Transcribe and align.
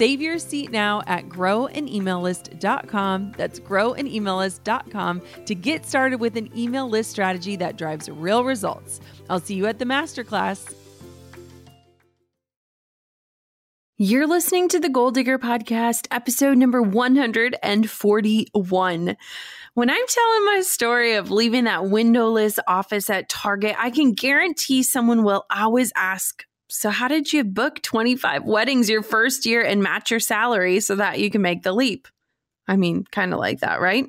Save 0.00 0.22
your 0.22 0.38
seat 0.38 0.70
now 0.70 1.02
at 1.06 1.28
growanemaillist.com. 1.28 3.32
That's 3.36 3.60
growanemaillist.com 3.60 5.22
to 5.44 5.54
get 5.54 5.84
started 5.84 6.20
with 6.20 6.38
an 6.38 6.48
email 6.58 6.88
list 6.88 7.10
strategy 7.10 7.56
that 7.56 7.76
drives 7.76 8.08
real 8.08 8.42
results. 8.42 8.98
I'll 9.28 9.40
see 9.40 9.56
you 9.56 9.66
at 9.66 9.78
the 9.78 9.84
masterclass. 9.84 10.72
You're 13.98 14.26
listening 14.26 14.70
to 14.70 14.80
the 14.80 14.88
Goal 14.88 15.10
Digger 15.10 15.38
Podcast, 15.38 16.06
episode 16.10 16.56
number 16.56 16.80
141. 16.80 19.16
When 19.74 19.90
I'm 19.90 20.06
telling 20.08 20.44
my 20.46 20.62
story 20.62 21.16
of 21.16 21.30
leaving 21.30 21.64
that 21.64 21.90
windowless 21.90 22.58
office 22.66 23.10
at 23.10 23.28
Target, 23.28 23.76
I 23.78 23.90
can 23.90 24.12
guarantee 24.12 24.82
someone 24.82 25.24
will 25.24 25.44
always 25.54 25.92
ask, 25.94 26.46
So, 26.72 26.88
how 26.90 27.08
did 27.08 27.32
you 27.32 27.42
book 27.42 27.82
25 27.82 28.44
weddings 28.44 28.88
your 28.88 29.02
first 29.02 29.44
year 29.44 29.60
and 29.60 29.82
match 29.82 30.12
your 30.12 30.20
salary 30.20 30.78
so 30.78 30.94
that 30.94 31.18
you 31.18 31.28
can 31.28 31.42
make 31.42 31.64
the 31.64 31.72
leap? 31.72 32.06
I 32.68 32.76
mean, 32.76 33.04
kind 33.10 33.32
of 33.32 33.40
like 33.40 33.60
that, 33.60 33.80
right? 33.80 34.06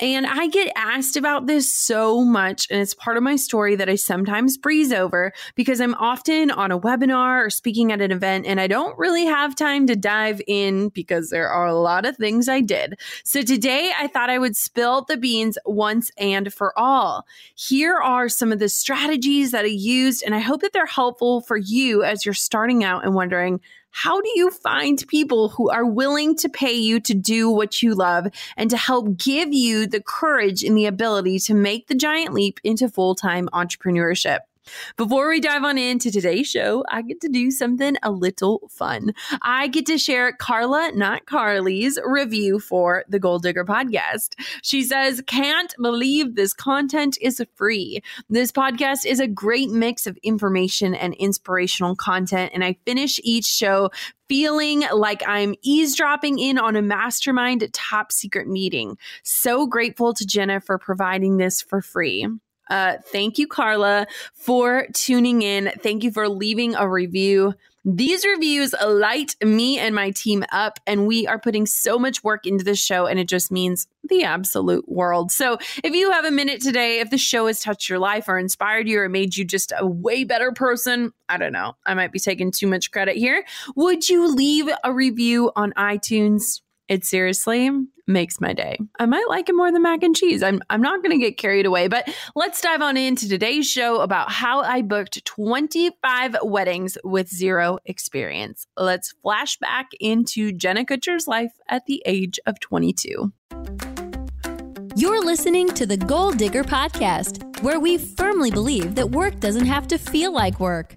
And 0.00 0.26
I 0.26 0.48
get 0.48 0.72
asked 0.74 1.16
about 1.16 1.46
this 1.46 1.72
so 1.72 2.24
much, 2.24 2.66
and 2.68 2.80
it's 2.80 2.94
part 2.94 3.16
of 3.16 3.22
my 3.22 3.36
story 3.36 3.76
that 3.76 3.88
I 3.88 3.94
sometimes 3.94 4.56
breeze 4.56 4.92
over 4.92 5.32
because 5.54 5.80
I'm 5.80 5.94
often 5.94 6.50
on 6.50 6.72
a 6.72 6.80
webinar 6.80 7.46
or 7.46 7.50
speaking 7.50 7.92
at 7.92 8.00
an 8.00 8.10
event, 8.10 8.46
and 8.46 8.60
I 8.60 8.66
don't 8.66 8.98
really 8.98 9.26
have 9.26 9.54
time 9.54 9.86
to 9.86 9.94
dive 9.94 10.42
in 10.48 10.88
because 10.88 11.30
there 11.30 11.48
are 11.48 11.66
a 11.66 11.78
lot 11.78 12.04
of 12.04 12.16
things 12.16 12.48
I 12.48 12.60
did. 12.60 12.98
So 13.22 13.42
today 13.42 13.92
I 13.96 14.08
thought 14.08 14.30
I 14.30 14.38
would 14.38 14.56
spill 14.56 15.04
the 15.04 15.16
beans 15.16 15.56
once 15.64 16.10
and 16.18 16.52
for 16.52 16.76
all. 16.76 17.24
Here 17.54 17.96
are 17.96 18.28
some 18.28 18.50
of 18.50 18.58
the 18.58 18.68
strategies 18.68 19.52
that 19.52 19.64
I 19.64 19.68
used, 19.68 20.24
and 20.24 20.34
I 20.34 20.40
hope 20.40 20.62
that 20.62 20.72
they're 20.72 20.86
helpful 20.86 21.42
for 21.42 21.56
you 21.56 22.02
as 22.02 22.24
you're 22.24 22.34
starting 22.34 22.82
out 22.82 23.04
and 23.04 23.14
wondering, 23.14 23.60
how 23.92 24.20
do 24.20 24.30
you 24.34 24.50
find 24.50 25.04
people 25.06 25.50
who 25.50 25.70
are 25.70 25.86
willing 25.86 26.34
to 26.36 26.48
pay 26.48 26.72
you 26.72 26.98
to 27.00 27.14
do 27.14 27.48
what 27.48 27.82
you 27.82 27.94
love 27.94 28.26
and 28.56 28.70
to 28.70 28.76
help 28.76 29.16
give 29.18 29.52
you 29.52 29.86
the 29.86 30.02
courage 30.02 30.64
and 30.64 30.76
the 30.76 30.86
ability 30.86 31.38
to 31.38 31.54
make 31.54 31.86
the 31.86 31.94
giant 31.94 32.32
leap 32.32 32.58
into 32.64 32.88
full 32.88 33.14
time 33.14 33.48
entrepreneurship? 33.52 34.40
Before 34.96 35.28
we 35.28 35.40
dive 35.40 35.64
on 35.64 35.78
into 35.78 36.10
today's 36.10 36.48
show, 36.48 36.84
I 36.90 37.02
get 37.02 37.20
to 37.22 37.28
do 37.28 37.50
something 37.50 37.96
a 38.02 38.10
little 38.10 38.68
fun. 38.70 39.12
I 39.42 39.68
get 39.68 39.86
to 39.86 39.98
share 39.98 40.32
Carla, 40.32 40.92
not 40.94 41.26
Carly's, 41.26 41.98
review 42.04 42.60
for 42.60 43.04
the 43.08 43.18
Goal 43.18 43.38
Digger 43.38 43.64
podcast. 43.64 44.34
She 44.62 44.82
says, 44.82 45.22
Can't 45.26 45.74
believe 45.80 46.34
this 46.34 46.52
content 46.52 47.18
is 47.20 47.42
free. 47.54 48.02
This 48.28 48.52
podcast 48.52 49.04
is 49.06 49.20
a 49.20 49.26
great 49.26 49.70
mix 49.70 50.06
of 50.06 50.18
information 50.22 50.94
and 50.94 51.14
inspirational 51.14 51.96
content, 51.96 52.52
and 52.54 52.62
I 52.64 52.76
finish 52.84 53.18
each 53.24 53.46
show 53.46 53.90
feeling 54.28 54.84
like 54.94 55.22
I'm 55.26 55.54
eavesdropping 55.62 56.38
in 56.38 56.58
on 56.58 56.76
a 56.76 56.82
mastermind 56.82 57.68
top 57.72 58.12
secret 58.12 58.48
meeting. 58.48 58.96
So 59.22 59.66
grateful 59.66 60.14
to 60.14 60.26
Jenna 60.26 60.60
for 60.60 60.78
providing 60.78 61.36
this 61.36 61.60
for 61.60 61.82
free. 61.82 62.26
Uh, 62.72 62.96
thank 63.04 63.36
you, 63.36 63.46
Carla, 63.46 64.06
for 64.32 64.86
tuning 64.94 65.42
in. 65.42 65.70
Thank 65.82 66.02
you 66.02 66.10
for 66.10 66.26
leaving 66.26 66.74
a 66.74 66.88
review. 66.88 67.52
These 67.84 68.24
reviews 68.24 68.74
light 68.82 69.36
me 69.44 69.78
and 69.78 69.94
my 69.94 70.10
team 70.12 70.42
up, 70.50 70.80
and 70.86 71.06
we 71.06 71.26
are 71.26 71.38
putting 71.38 71.66
so 71.66 71.98
much 71.98 72.24
work 72.24 72.46
into 72.46 72.64
this 72.64 72.82
show, 72.82 73.04
and 73.04 73.18
it 73.18 73.28
just 73.28 73.52
means 73.52 73.88
the 74.04 74.24
absolute 74.24 74.88
world. 74.88 75.30
So, 75.30 75.58
if 75.84 75.94
you 75.94 76.12
have 76.12 76.24
a 76.24 76.30
minute 76.30 76.62
today, 76.62 77.00
if 77.00 77.10
the 77.10 77.18
show 77.18 77.46
has 77.46 77.60
touched 77.60 77.90
your 77.90 77.98
life 77.98 78.26
or 78.26 78.38
inspired 78.38 78.88
you 78.88 79.00
or 79.00 79.08
made 79.10 79.36
you 79.36 79.44
just 79.44 79.74
a 79.78 79.86
way 79.86 80.24
better 80.24 80.50
person, 80.50 81.12
I 81.28 81.36
don't 81.36 81.52
know, 81.52 81.76
I 81.84 81.92
might 81.92 82.12
be 82.12 82.20
taking 82.20 82.52
too 82.52 82.68
much 82.68 82.90
credit 82.90 83.16
here. 83.16 83.44
Would 83.76 84.08
you 84.08 84.34
leave 84.34 84.70
a 84.82 84.94
review 84.94 85.52
on 85.56 85.74
iTunes? 85.76 86.62
It 86.88 87.04
seriously 87.04 87.70
makes 88.06 88.40
my 88.40 88.52
day. 88.52 88.78
I 88.98 89.06
might 89.06 89.26
like 89.28 89.48
it 89.48 89.54
more 89.54 89.70
than 89.70 89.82
mac 89.82 90.02
and 90.02 90.14
cheese. 90.14 90.42
I'm, 90.42 90.60
I'm 90.68 90.82
not 90.82 91.02
going 91.02 91.12
to 91.12 91.24
get 91.24 91.38
carried 91.38 91.66
away, 91.66 91.88
but 91.88 92.08
let's 92.34 92.60
dive 92.60 92.82
on 92.82 92.96
into 92.96 93.28
today's 93.28 93.70
show 93.70 94.00
about 94.00 94.30
how 94.30 94.60
I 94.60 94.82
booked 94.82 95.24
25 95.24 96.36
weddings 96.42 96.98
with 97.04 97.28
zero 97.28 97.78
experience. 97.84 98.66
Let's 98.76 99.12
flash 99.22 99.56
back 99.58 99.90
into 100.00 100.52
Jenna 100.52 100.84
Kutcher's 100.84 101.26
life 101.26 101.52
at 101.68 101.86
the 101.86 102.02
age 102.04 102.38
of 102.46 102.58
22. 102.60 103.32
You're 104.94 105.24
listening 105.24 105.68
to 105.68 105.86
the 105.86 105.96
Goal 105.96 106.32
Digger 106.32 106.64
Podcast, 106.64 107.62
where 107.62 107.80
we 107.80 107.96
firmly 107.96 108.50
believe 108.50 108.94
that 108.96 109.10
work 109.10 109.40
doesn't 109.40 109.66
have 109.66 109.88
to 109.88 109.98
feel 109.98 110.32
like 110.32 110.60
work. 110.60 110.96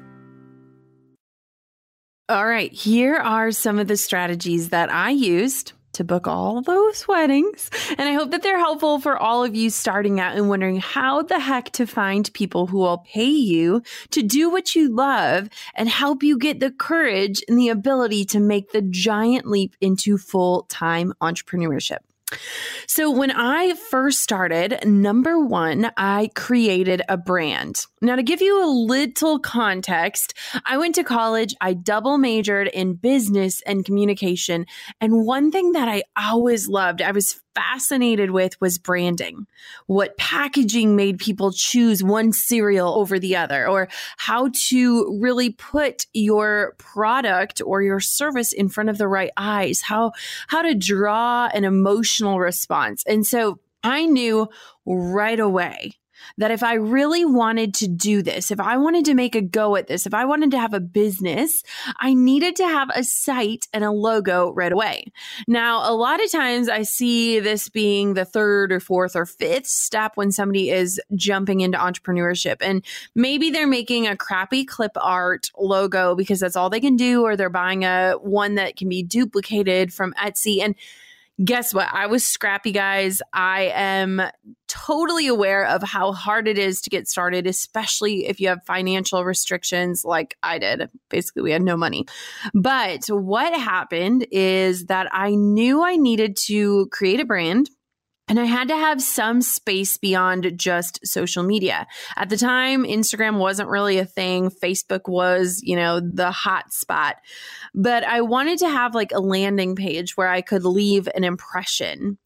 All 2.31 2.47
right, 2.47 2.71
here 2.71 3.17
are 3.17 3.51
some 3.51 3.77
of 3.77 3.89
the 3.89 3.97
strategies 3.97 4.69
that 4.69 4.89
I 4.89 5.09
used 5.09 5.73
to 5.91 6.05
book 6.05 6.27
all 6.27 6.61
those 6.61 7.05
weddings. 7.09 7.69
And 7.89 8.07
I 8.07 8.13
hope 8.13 8.31
that 8.31 8.41
they're 8.41 8.57
helpful 8.57 9.01
for 9.01 9.17
all 9.17 9.43
of 9.43 9.53
you 9.53 9.69
starting 9.69 10.17
out 10.21 10.37
and 10.37 10.47
wondering 10.47 10.77
how 10.77 11.23
the 11.23 11.41
heck 11.41 11.71
to 11.71 11.85
find 11.85 12.33
people 12.33 12.67
who 12.67 12.77
will 12.77 12.99
pay 12.99 13.25
you 13.25 13.83
to 14.11 14.23
do 14.23 14.49
what 14.49 14.75
you 14.75 14.87
love 14.87 15.49
and 15.75 15.89
help 15.89 16.23
you 16.23 16.37
get 16.37 16.61
the 16.61 16.71
courage 16.71 17.43
and 17.49 17.59
the 17.59 17.67
ability 17.67 18.23
to 18.23 18.39
make 18.39 18.71
the 18.71 18.81
giant 18.81 19.45
leap 19.45 19.75
into 19.81 20.17
full 20.17 20.67
time 20.69 21.11
entrepreneurship. 21.21 21.97
So, 22.87 23.11
when 23.11 23.31
I 23.31 23.73
first 23.73 24.21
started, 24.21 24.85
number 24.85 25.37
one, 25.37 25.91
I 25.97 26.29
created 26.33 27.01
a 27.09 27.17
brand. 27.17 27.87
Now, 28.03 28.15
to 28.15 28.23
give 28.23 28.41
you 28.41 28.63
a 28.63 28.65
little 28.65 29.37
context, 29.37 30.33
I 30.65 30.77
went 30.77 30.95
to 30.95 31.03
college, 31.03 31.53
I 31.61 31.73
double 31.73 32.17
majored 32.17 32.67
in 32.67 32.95
business 32.95 33.61
and 33.61 33.85
communication. 33.85 34.65
And 34.99 35.23
one 35.23 35.51
thing 35.51 35.73
that 35.73 35.87
I 35.87 36.01
always 36.17 36.67
loved, 36.67 37.03
I 37.03 37.11
was 37.11 37.39
fascinated 37.53 38.31
with 38.31 38.59
was 38.59 38.79
branding. 38.79 39.45
What 39.85 40.17
packaging 40.17 40.95
made 40.95 41.19
people 41.19 41.51
choose 41.51 42.03
one 42.03 42.33
cereal 42.33 42.95
over 42.95 43.19
the 43.19 43.35
other, 43.35 43.67
or 43.67 43.87
how 44.17 44.49
to 44.69 45.19
really 45.21 45.51
put 45.51 46.07
your 46.11 46.73
product 46.79 47.61
or 47.63 47.83
your 47.83 47.99
service 47.99 48.51
in 48.51 48.67
front 48.67 48.89
of 48.89 48.97
the 48.97 49.07
right 49.07 49.31
eyes, 49.37 49.81
how, 49.81 50.13
how 50.47 50.63
to 50.63 50.73
draw 50.73 51.49
an 51.53 51.65
emotional 51.65 52.39
response. 52.39 53.03
And 53.05 53.27
so 53.27 53.59
I 53.83 54.07
knew 54.07 54.49
right 54.87 55.39
away 55.39 56.00
that 56.37 56.51
if 56.51 56.63
I 56.63 56.73
really 56.73 57.25
wanted 57.25 57.73
to 57.75 57.87
do 57.87 58.21
this, 58.21 58.51
if 58.51 58.59
I 58.59 58.77
wanted 58.77 59.05
to 59.05 59.13
make 59.13 59.35
a 59.35 59.41
go 59.41 59.75
at 59.75 59.87
this, 59.87 60.05
if 60.05 60.13
I 60.13 60.25
wanted 60.25 60.51
to 60.51 60.59
have 60.59 60.73
a 60.73 60.79
business, 60.79 61.63
I 61.99 62.13
needed 62.13 62.55
to 62.57 62.67
have 62.67 62.89
a 62.93 63.03
site 63.03 63.67
and 63.73 63.83
a 63.83 63.91
logo 63.91 64.53
right 64.53 64.71
away. 64.71 65.11
Now, 65.47 65.89
a 65.89 65.93
lot 65.93 66.23
of 66.23 66.31
times 66.31 66.69
I 66.69 66.83
see 66.83 67.39
this 67.39 67.69
being 67.69 68.13
the 68.13 68.25
third 68.25 68.71
or 68.71 68.79
fourth 68.79 69.15
or 69.15 69.25
fifth 69.25 69.67
step 69.67 70.13
when 70.15 70.31
somebody 70.31 70.69
is 70.69 70.99
jumping 71.15 71.61
into 71.61 71.77
entrepreneurship. 71.77 72.57
And 72.61 72.83
maybe 73.15 73.49
they're 73.49 73.67
making 73.67 74.07
a 74.07 74.17
crappy 74.17 74.65
clip 74.65 74.91
art 74.95 75.51
logo 75.57 76.15
because 76.15 76.39
that's 76.39 76.55
all 76.55 76.69
they 76.69 76.79
can 76.79 76.95
do, 76.95 77.23
or 77.23 77.35
they're 77.35 77.49
buying 77.49 77.83
a 77.83 78.13
one 78.13 78.55
that 78.55 78.75
can 78.75 78.89
be 78.89 79.03
duplicated 79.03 79.93
from 79.93 80.13
Etsy. 80.13 80.61
And 80.61 80.75
guess 81.43 81.73
what? 81.73 81.87
I 81.91 82.07
was 82.07 82.25
scrappy, 82.25 82.71
guys. 82.71 83.21
I 83.33 83.71
am 83.73 84.21
totally 84.67 85.27
aware 85.27 85.65
of 85.65 85.83
how 85.83 86.11
hard 86.11 86.47
it 86.47 86.57
is 86.57 86.81
to 86.81 86.89
get 86.89 87.07
started, 87.07 87.47
especially 87.47 88.27
if 88.27 88.39
you 88.39 88.47
have 88.47 88.63
financial 88.65 89.23
restrictions 89.25 90.03
like 90.05 90.37
I 90.43 90.59
did. 90.59 90.89
Basically, 91.09 91.41
we 91.41 91.51
had 91.51 91.61
no 91.61 91.77
money. 91.77 92.05
But 92.53 93.05
what 93.07 93.53
happened 93.59 94.27
is 94.31 94.85
that 94.85 95.07
I 95.11 95.35
knew 95.35 95.83
I 95.83 95.95
needed 95.95 96.37
to 96.47 96.87
create 96.87 97.19
a 97.19 97.25
brand 97.25 97.69
and 98.31 98.39
I 98.39 98.45
had 98.45 98.69
to 98.69 98.77
have 98.77 99.01
some 99.01 99.41
space 99.41 99.97
beyond 99.97 100.57
just 100.57 101.05
social 101.05 101.43
media. 101.43 101.85
At 102.15 102.29
the 102.29 102.37
time, 102.37 102.85
Instagram 102.85 103.39
wasn't 103.39 103.67
really 103.67 103.97
a 103.97 104.05
thing. 104.05 104.49
Facebook 104.49 105.09
was, 105.09 105.59
you 105.61 105.75
know, 105.75 105.99
the 105.99 106.31
hot 106.31 106.71
spot. 106.71 107.17
But 107.75 108.05
I 108.05 108.21
wanted 108.21 108.59
to 108.59 108.69
have 108.69 108.95
like 108.95 109.11
a 109.11 109.19
landing 109.19 109.75
page 109.75 110.15
where 110.15 110.29
I 110.29 110.39
could 110.39 110.63
leave 110.63 111.09
an 111.13 111.25
impression. 111.25 112.17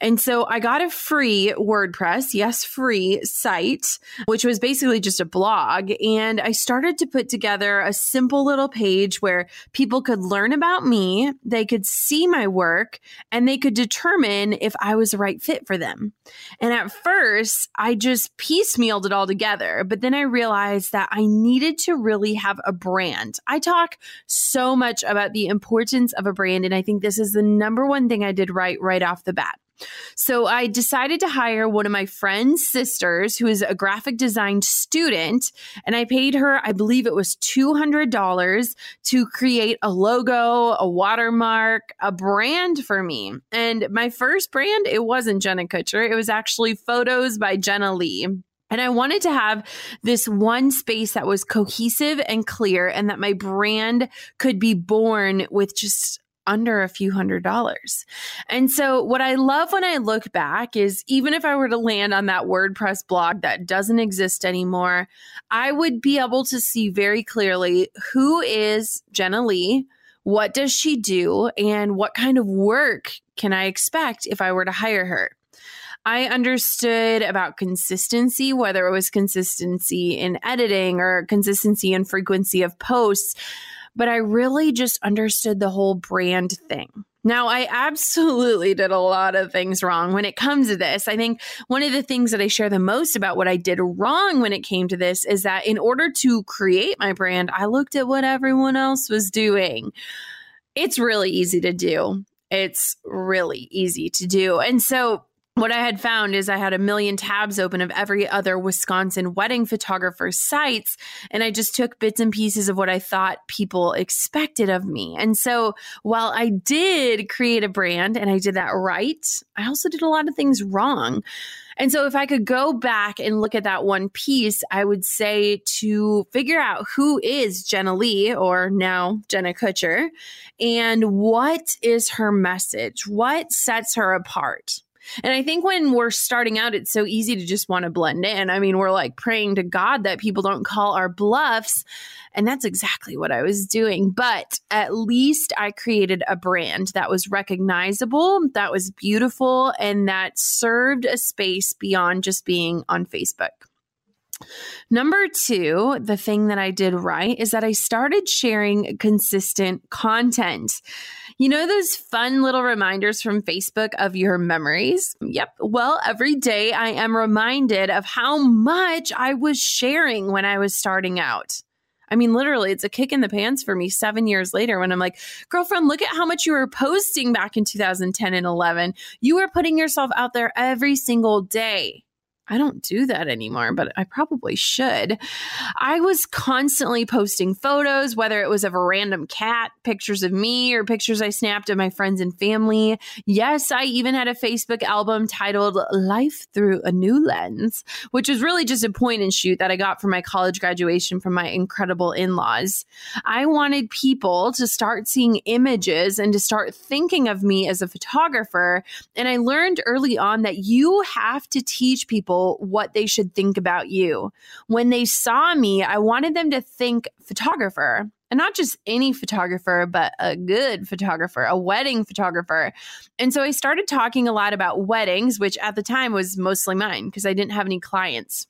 And 0.00 0.20
so 0.20 0.46
I 0.48 0.58
got 0.58 0.82
a 0.82 0.90
free 0.90 1.54
WordPress, 1.56 2.34
yes, 2.34 2.64
free 2.64 3.22
site, 3.22 3.86
which 4.24 4.44
was 4.44 4.58
basically 4.58 4.98
just 4.98 5.20
a 5.20 5.24
blog. 5.24 5.92
And 6.04 6.40
I 6.40 6.50
started 6.50 6.98
to 6.98 7.06
put 7.06 7.28
together 7.28 7.82
a 7.82 7.92
simple 7.92 8.44
little 8.44 8.68
page 8.68 9.22
where 9.22 9.46
people 9.72 10.02
could 10.02 10.18
learn 10.18 10.52
about 10.52 10.84
me, 10.84 11.34
they 11.44 11.64
could 11.64 11.86
see 11.86 12.26
my 12.26 12.48
work, 12.48 12.98
and 13.30 13.46
they 13.46 13.58
could 13.58 13.74
determine 13.74 14.54
if 14.54 14.74
I 14.80 14.96
was 14.96 15.12
the 15.12 15.18
right 15.18 15.40
fit 15.40 15.51
fit 15.52 15.66
for 15.66 15.76
them. 15.76 16.12
And 16.60 16.72
at 16.72 16.90
first, 16.90 17.68
I 17.76 17.94
just 17.94 18.36
piecemealed 18.38 19.06
it 19.06 19.12
all 19.12 19.26
together. 19.26 19.84
But 19.86 20.00
then 20.00 20.14
I 20.14 20.22
realized 20.22 20.92
that 20.92 21.08
I 21.12 21.26
needed 21.26 21.78
to 21.78 21.94
really 21.94 22.34
have 22.34 22.58
a 22.64 22.72
brand. 22.72 23.38
I 23.46 23.58
talk 23.58 23.98
so 24.26 24.74
much 24.74 25.02
about 25.02 25.32
the 25.32 25.46
importance 25.46 26.12
of 26.14 26.26
a 26.26 26.32
brand. 26.32 26.64
And 26.64 26.74
I 26.74 26.82
think 26.82 27.02
this 27.02 27.18
is 27.18 27.32
the 27.32 27.42
number 27.42 27.86
one 27.86 28.08
thing 28.08 28.24
I 28.24 28.32
did 28.32 28.50
right, 28.50 28.78
right 28.80 29.02
off 29.02 29.24
the 29.24 29.32
bat. 29.32 29.58
So 30.14 30.46
I 30.46 30.66
decided 30.66 31.20
to 31.20 31.28
hire 31.28 31.68
one 31.68 31.86
of 31.86 31.92
my 31.92 32.06
friend's 32.06 32.66
sisters 32.66 33.36
who 33.36 33.46
is 33.46 33.62
a 33.62 33.74
graphic 33.74 34.16
design 34.16 34.62
student. 34.62 35.52
And 35.86 35.96
I 35.96 36.04
paid 36.04 36.34
her, 36.34 36.60
I 36.64 36.72
believe 36.72 37.06
it 37.06 37.14
was 37.14 37.36
$200 37.36 38.76
to 39.04 39.26
create 39.26 39.78
a 39.82 39.90
logo, 39.90 40.76
a 40.78 40.88
watermark, 40.88 41.94
a 42.00 42.12
brand 42.12 42.84
for 42.84 43.02
me. 43.02 43.34
And 43.50 43.88
my 43.90 44.10
first 44.10 44.52
brand, 44.52 44.86
it 44.86 45.04
wasn't 45.04 45.42
Jenna 45.42 45.66
Kutcher, 45.66 46.08
it 46.08 46.14
was 46.14 46.28
actually 46.28 46.74
Photos 46.74 47.38
by 47.38 47.56
Jenna 47.56 47.94
Lee. 47.94 48.26
And 48.70 48.80
I 48.80 48.88
wanted 48.88 49.20
to 49.22 49.32
have 49.32 49.66
this 50.02 50.26
one 50.26 50.70
space 50.70 51.12
that 51.12 51.26
was 51.26 51.44
cohesive 51.44 52.22
and 52.26 52.46
clear, 52.46 52.88
and 52.88 53.10
that 53.10 53.18
my 53.18 53.34
brand 53.34 54.08
could 54.38 54.58
be 54.58 54.72
born 54.72 55.46
with 55.50 55.76
just 55.76 56.22
under 56.46 56.82
a 56.82 56.88
few 56.88 57.12
hundred 57.12 57.42
dollars. 57.42 58.04
And 58.48 58.70
so, 58.70 59.02
what 59.02 59.20
I 59.20 59.34
love 59.34 59.72
when 59.72 59.84
I 59.84 59.98
look 59.98 60.32
back 60.32 60.76
is 60.76 61.04
even 61.06 61.34
if 61.34 61.44
I 61.44 61.56
were 61.56 61.68
to 61.68 61.78
land 61.78 62.14
on 62.14 62.26
that 62.26 62.44
WordPress 62.44 63.06
blog 63.06 63.42
that 63.42 63.66
doesn't 63.66 63.98
exist 63.98 64.44
anymore, 64.44 65.08
I 65.50 65.72
would 65.72 66.00
be 66.00 66.18
able 66.18 66.44
to 66.46 66.60
see 66.60 66.88
very 66.88 67.22
clearly 67.22 67.88
who 68.12 68.40
is 68.40 69.02
Jenna 69.12 69.44
Lee, 69.44 69.86
what 70.24 70.54
does 70.54 70.72
she 70.72 70.96
do, 70.96 71.48
and 71.58 71.96
what 71.96 72.14
kind 72.14 72.38
of 72.38 72.46
work 72.46 73.12
can 73.36 73.52
I 73.52 73.64
expect 73.64 74.26
if 74.26 74.40
I 74.40 74.52
were 74.52 74.64
to 74.64 74.72
hire 74.72 75.04
her. 75.04 75.36
I 76.04 76.24
understood 76.24 77.22
about 77.22 77.56
consistency, 77.56 78.52
whether 78.52 78.86
it 78.88 78.92
was 78.92 79.08
consistency 79.08 80.18
in 80.18 80.38
editing 80.42 80.98
or 80.98 81.26
consistency 81.26 81.92
in 81.92 82.04
frequency 82.04 82.62
of 82.62 82.78
posts 82.80 83.36
but 83.94 84.08
I 84.08 84.16
really 84.16 84.72
just 84.72 84.98
understood 85.02 85.60
the 85.60 85.70
whole 85.70 85.94
brand 85.94 86.52
thing. 86.68 87.04
Now, 87.24 87.46
I 87.46 87.68
absolutely 87.70 88.74
did 88.74 88.90
a 88.90 88.98
lot 88.98 89.36
of 89.36 89.52
things 89.52 89.82
wrong 89.82 90.12
when 90.12 90.24
it 90.24 90.34
comes 90.34 90.68
to 90.68 90.76
this. 90.76 91.06
I 91.06 91.16
think 91.16 91.40
one 91.68 91.84
of 91.84 91.92
the 91.92 92.02
things 92.02 92.32
that 92.32 92.40
I 92.40 92.48
share 92.48 92.68
the 92.68 92.80
most 92.80 93.14
about 93.14 93.36
what 93.36 93.46
I 93.46 93.56
did 93.56 93.78
wrong 93.80 94.40
when 94.40 94.52
it 94.52 94.64
came 94.64 94.88
to 94.88 94.96
this 94.96 95.24
is 95.24 95.44
that 95.44 95.64
in 95.64 95.78
order 95.78 96.10
to 96.10 96.42
create 96.44 96.96
my 96.98 97.12
brand, 97.12 97.50
I 97.52 97.66
looked 97.66 97.94
at 97.94 98.08
what 98.08 98.24
everyone 98.24 98.74
else 98.74 99.08
was 99.08 99.30
doing. 99.30 99.92
It's 100.74 100.98
really 100.98 101.30
easy 101.30 101.60
to 101.60 101.72
do. 101.72 102.24
It's 102.50 102.96
really 103.04 103.68
easy 103.70 104.10
to 104.10 104.26
do. 104.26 104.58
And 104.58 104.82
so 104.82 105.24
what 105.54 105.70
I 105.70 105.84
had 105.84 106.00
found 106.00 106.34
is 106.34 106.48
I 106.48 106.56
had 106.56 106.72
a 106.72 106.78
million 106.78 107.16
tabs 107.16 107.58
open 107.58 107.82
of 107.82 107.90
every 107.90 108.26
other 108.26 108.58
Wisconsin 108.58 109.34
wedding 109.34 109.66
photographer 109.66 110.32
sites. 110.32 110.96
And 111.30 111.44
I 111.44 111.50
just 111.50 111.74
took 111.74 111.98
bits 111.98 112.20
and 112.20 112.32
pieces 112.32 112.70
of 112.70 112.78
what 112.78 112.88
I 112.88 112.98
thought 112.98 113.46
people 113.48 113.92
expected 113.92 114.70
of 114.70 114.86
me. 114.86 115.14
And 115.18 115.36
so 115.36 115.74
while 116.02 116.32
I 116.34 116.48
did 116.48 117.28
create 117.28 117.64
a 117.64 117.68
brand 117.68 118.16
and 118.16 118.30
I 118.30 118.38
did 118.38 118.54
that 118.54 118.70
right, 118.70 119.26
I 119.54 119.66
also 119.66 119.90
did 119.90 120.00
a 120.00 120.08
lot 120.08 120.26
of 120.26 120.34
things 120.34 120.62
wrong. 120.62 121.22
And 121.76 121.92
so 121.92 122.06
if 122.06 122.16
I 122.16 122.24
could 122.24 122.46
go 122.46 122.72
back 122.72 123.20
and 123.20 123.40
look 123.40 123.54
at 123.54 123.64
that 123.64 123.84
one 123.84 124.08
piece, 124.08 124.64
I 124.70 124.84
would 124.86 125.04
say 125.04 125.62
to 125.80 126.26
figure 126.32 126.60
out 126.60 126.86
who 126.96 127.20
is 127.22 127.62
Jenna 127.62 127.94
Lee 127.94 128.34
or 128.34 128.70
now 128.70 129.20
Jenna 129.28 129.52
Kutcher 129.52 130.08
and 130.58 131.12
what 131.12 131.76
is 131.82 132.10
her 132.10 132.32
message? 132.32 133.06
What 133.06 133.52
sets 133.52 133.96
her 133.96 134.14
apart? 134.14 134.80
And 135.22 135.32
I 135.32 135.42
think 135.42 135.64
when 135.64 135.92
we're 135.92 136.10
starting 136.10 136.58
out, 136.58 136.74
it's 136.74 136.92
so 136.92 137.04
easy 137.04 137.36
to 137.36 137.46
just 137.46 137.68
want 137.68 137.84
to 137.84 137.90
blend 137.90 138.24
in. 138.24 138.50
I 138.50 138.58
mean, 138.58 138.78
we're 138.78 138.90
like 138.90 139.16
praying 139.16 139.56
to 139.56 139.62
God 139.62 140.04
that 140.04 140.18
people 140.18 140.42
don't 140.42 140.64
call 140.64 140.94
our 140.94 141.08
bluffs. 141.08 141.84
And 142.34 142.46
that's 142.46 142.64
exactly 142.64 143.16
what 143.16 143.30
I 143.30 143.42
was 143.42 143.66
doing. 143.66 144.10
But 144.10 144.60
at 144.70 144.94
least 144.94 145.52
I 145.58 145.70
created 145.70 146.22
a 146.26 146.36
brand 146.36 146.88
that 146.94 147.10
was 147.10 147.28
recognizable, 147.28 148.48
that 148.54 148.72
was 148.72 148.90
beautiful, 148.90 149.72
and 149.78 150.08
that 150.08 150.38
served 150.38 151.04
a 151.04 151.18
space 151.18 151.72
beyond 151.72 152.24
just 152.24 152.44
being 152.44 152.84
on 152.88 153.06
Facebook. 153.06 153.50
Number 154.90 155.26
two, 155.28 155.98
the 156.00 156.16
thing 156.16 156.48
that 156.48 156.58
I 156.58 156.70
did 156.70 156.94
right 156.94 157.38
is 157.38 157.50
that 157.52 157.64
I 157.64 157.72
started 157.72 158.28
sharing 158.28 158.98
consistent 158.98 159.88
content. 159.90 160.72
You 161.38 161.48
know, 161.48 161.66
those 161.66 161.94
fun 161.94 162.42
little 162.42 162.62
reminders 162.62 163.22
from 163.22 163.42
Facebook 163.42 163.90
of 163.98 164.16
your 164.16 164.38
memories? 164.38 165.16
Yep. 165.20 165.54
Well, 165.60 166.00
every 166.06 166.34
day 166.34 166.72
I 166.72 166.88
am 166.88 167.16
reminded 167.16 167.90
of 167.90 168.04
how 168.04 168.38
much 168.38 169.12
I 169.16 169.34
was 169.34 169.58
sharing 169.58 170.30
when 170.30 170.44
I 170.44 170.58
was 170.58 170.76
starting 170.76 171.18
out. 171.18 171.62
I 172.12 172.14
mean, 172.14 172.34
literally, 172.34 172.72
it's 172.72 172.84
a 172.84 172.90
kick 172.90 173.10
in 173.10 173.22
the 173.22 173.28
pants 173.28 173.62
for 173.62 173.74
me 173.74 173.88
seven 173.88 174.26
years 174.26 174.52
later 174.52 174.78
when 174.78 174.92
I'm 174.92 174.98
like, 174.98 175.16
girlfriend, 175.48 175.88
look 175.88 176.02
at 176.02 176.14
how 176.14 176.26
much 176.26 176.44
you 176.44 176.52
were 176.52 176.66
posting 176.66 177.32
back 177.32 177.56
in 177.56 177.64
2010 177.64 178.34
and 178.34 178.44
11. 178.44 178.92
You 179.22 179.36
were 179.36 179.48
putting 179.48 179.78
yourself 179.78 180.10
out 180.14 180.34
there 180.34 180.52
every 180.54 180.94
single 180.94 181.40
day. 181.40 182.04
I 182.48 182.58
don't 182.58 182.82
do 182.82 183.06
that 183.06 183.28
anymore, 183.28 183.72
but 183.72 183.92
I 183.96 184.02
probably 184.02 184.56
should. 184.56 185.16
I 185.78 186.00
was 186.00 186.26
constantly 186.26 187.06
posting 187.06 187.54
photos, 187.54 188.16
whether 188.16 188.42
it 188.42 188.48
was 188.48 188.64
of 188.64 188.74
a 188.74 188.82
random 188.82 189.28
cat, 189.28 189.70
pictures 189.84 190.24
of 190.24 190.32
me, 190.32 190.74
or 190.74 190.84
pictures 190.84 191.22
I 191.22 191.30
snapped 191.30 191.70
of 191.70 191.78
my 191.78 191.88
friends 191.88 192.20
and 192.20 192.36
family. 192.36 192.98
Yes, 193.26 193.70
I 193.70 193.84
even 193.84 194.14
had 194.14 194.26
a 194.26 194.34
Facebook 194.34 194.82
album 194.82 195.28
titled 195.28 195.78
Life 195.92 196.48
Through 196.52 196.82
a 196.82 196.90
New 196.90 197.24
Lens, 197.24 197.84
which 198.10 198.28
was 198.28 198.42
really 198.42 198.64
just 198.64 198.82
a 198.82 198.90
point 198.90 199.22
and 199.22 199.32
shoot 199.32 199.60
that 199.60 199.70
I 199.70 199.76
got 199.76 200.00
for 200.00 200.08
my 200.08 200.20
college 200.20 200.58
graduation 200.58 201.20
from 201.20 201.34
my 201.34 201.48
incredible 201.48 202.10
in 202.10 202.34
laws. 202.34 202.84
I 203.24 203.46
wanted 203.46 203.88
people 203.88 204.52
to 204.54 204.66
start 204.66 205.06
seeing 205.06 205.36
images 205.44 206.18
and 206.18 206.32
to 206.32 206.40
start 206.40 206.74
thinking 206.74 207.28
of 207.28 207.44
me 207.44 207.68
as 207.68 207.82
a 207.82 207.88
photographer. 207.88 208.82
And 209.14 209.28
I 209.28 209.36
learned 209.36 209.80
early 209.86 210.18
on 210.18 210.42
that 210.42 210.58
you 210.58 211.02
have 211.14 211.48
to 211.50 211.62
teach 211.62 212.08
people 212.08 212.31
people 212.32 212.56
what 212.60 212.94
they 212.94 213.06
should 213.06 213.34
think 213.34 213.56
about 213.56 213.88
you. 213.88 214.32
When 214.66 214.90
they 214.90 215.04
saw 215.04 215.54
me, 215.54 215.82
I 215.82 215.98
wanted 215.98 216.34
them 216.34 216.50
to 216.50 216.60
think 216.60 217.08
photographer 217.22 218.10
and 218.30 218.38
not 218.38 218.54
just 218.54 218.78
any 218.86 219.12
photographer, 219.12 219.86
but 219.86 220.14
a 220.18 220.36
good 220.36 220.88
photographer, 220.88 221.44
a 221.44 221.56
wedding 221.56 222.04
photographer. 222.04 222.72
And 223.18 223.32
so 223.32 223.42
I 223.42 223.50
started 223.50 223.86
talking 223.86 224.26
a 224.26 224.32
lot 224.32 224.54
about 224.54 224.86
weddings, 224.86 225.38
which 225.38 225.58
at 225.58 225.76
the 225.76 225.82
time 225.82 226.14
was 226.14 226.38
mostly 226.38 226.74
mine 226.74 227.06
because 227.06 227.26
I 227.26 227.34
didn't 227.34 227.52
have 227.52 227.66
any 227.66 227.78
clients. 227.78 228.46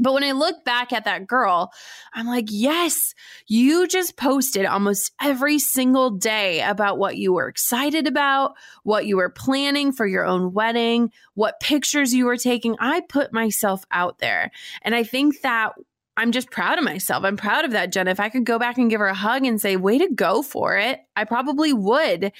But 0.00 0.14
when 0.14 0.24
I 0.24 0.32
look 0.32 0.64
back 0.64 0.92
at 0.92 1.04
that 1.04 1.26
girl, 1.26 1.72
I'm 2.14 2.26
like, 2.26 2.46
yes, 2.48 3.14
you 3.46 3.86
just 3.86 4.16
posted 4.16 4.64
almost 4.64 5.12
every 5.20 5.58
single 5.58 6.10
day 6.10 6.62
about 6.62 6.98
what 6.98 7.16
you 7.16 7.34
were 7.34 7.48
excited 7.48 8.06
about, 8.06 8.54
what 8.82 9.06
you 9.06 9.18
were 9.18 9.30
planning 9.30 9.92
for 9.92 10.06
your 10.06 10.24
own 10.24 10.52
wedding, 10.52 11.12
what 11.34 11.60
pictures 11.60 12.14
you 12.14 12.24
were 12.24 12.38
taking. 12.38 12.76
I 12.80 13.02
put 13.08 13.32
myself 13.32 13.84
out 13.90 14.18
there. 14.18 14.50
And 14.82 14.94
I 14.94 15.04
think 15.04 15.42
that 15.42 15.74
I'm 16.16 16.32
just 16.32 16.50
proud 16.50 16.78
of 16.78 16.84
myself. 16.84 17.24
I'm 17.24 17.36
proud 17.36 17.64
of 17.64 17.70
that, 17.72 17.92
Jenna. 17.92 18.10
If 18.10 18.20
I 18.20 18.28
could 18.28 18.44
go 18.44 18.58
back 18.58 18.78
and 18.78 18.90
give 18.90 19.00
her 19.00 19.06
a 19.06 19.14
hug 19.14 19.46
and 19.46 19.60
say, 19.60 19.76
way 19.76 19.98
to 19.98 20.12
go 20.12 20.42
for 20.42 20.76
it, 20.76 21.00
I 21.16 21.24
probably 21.24 21.72
would. 21.72 22.32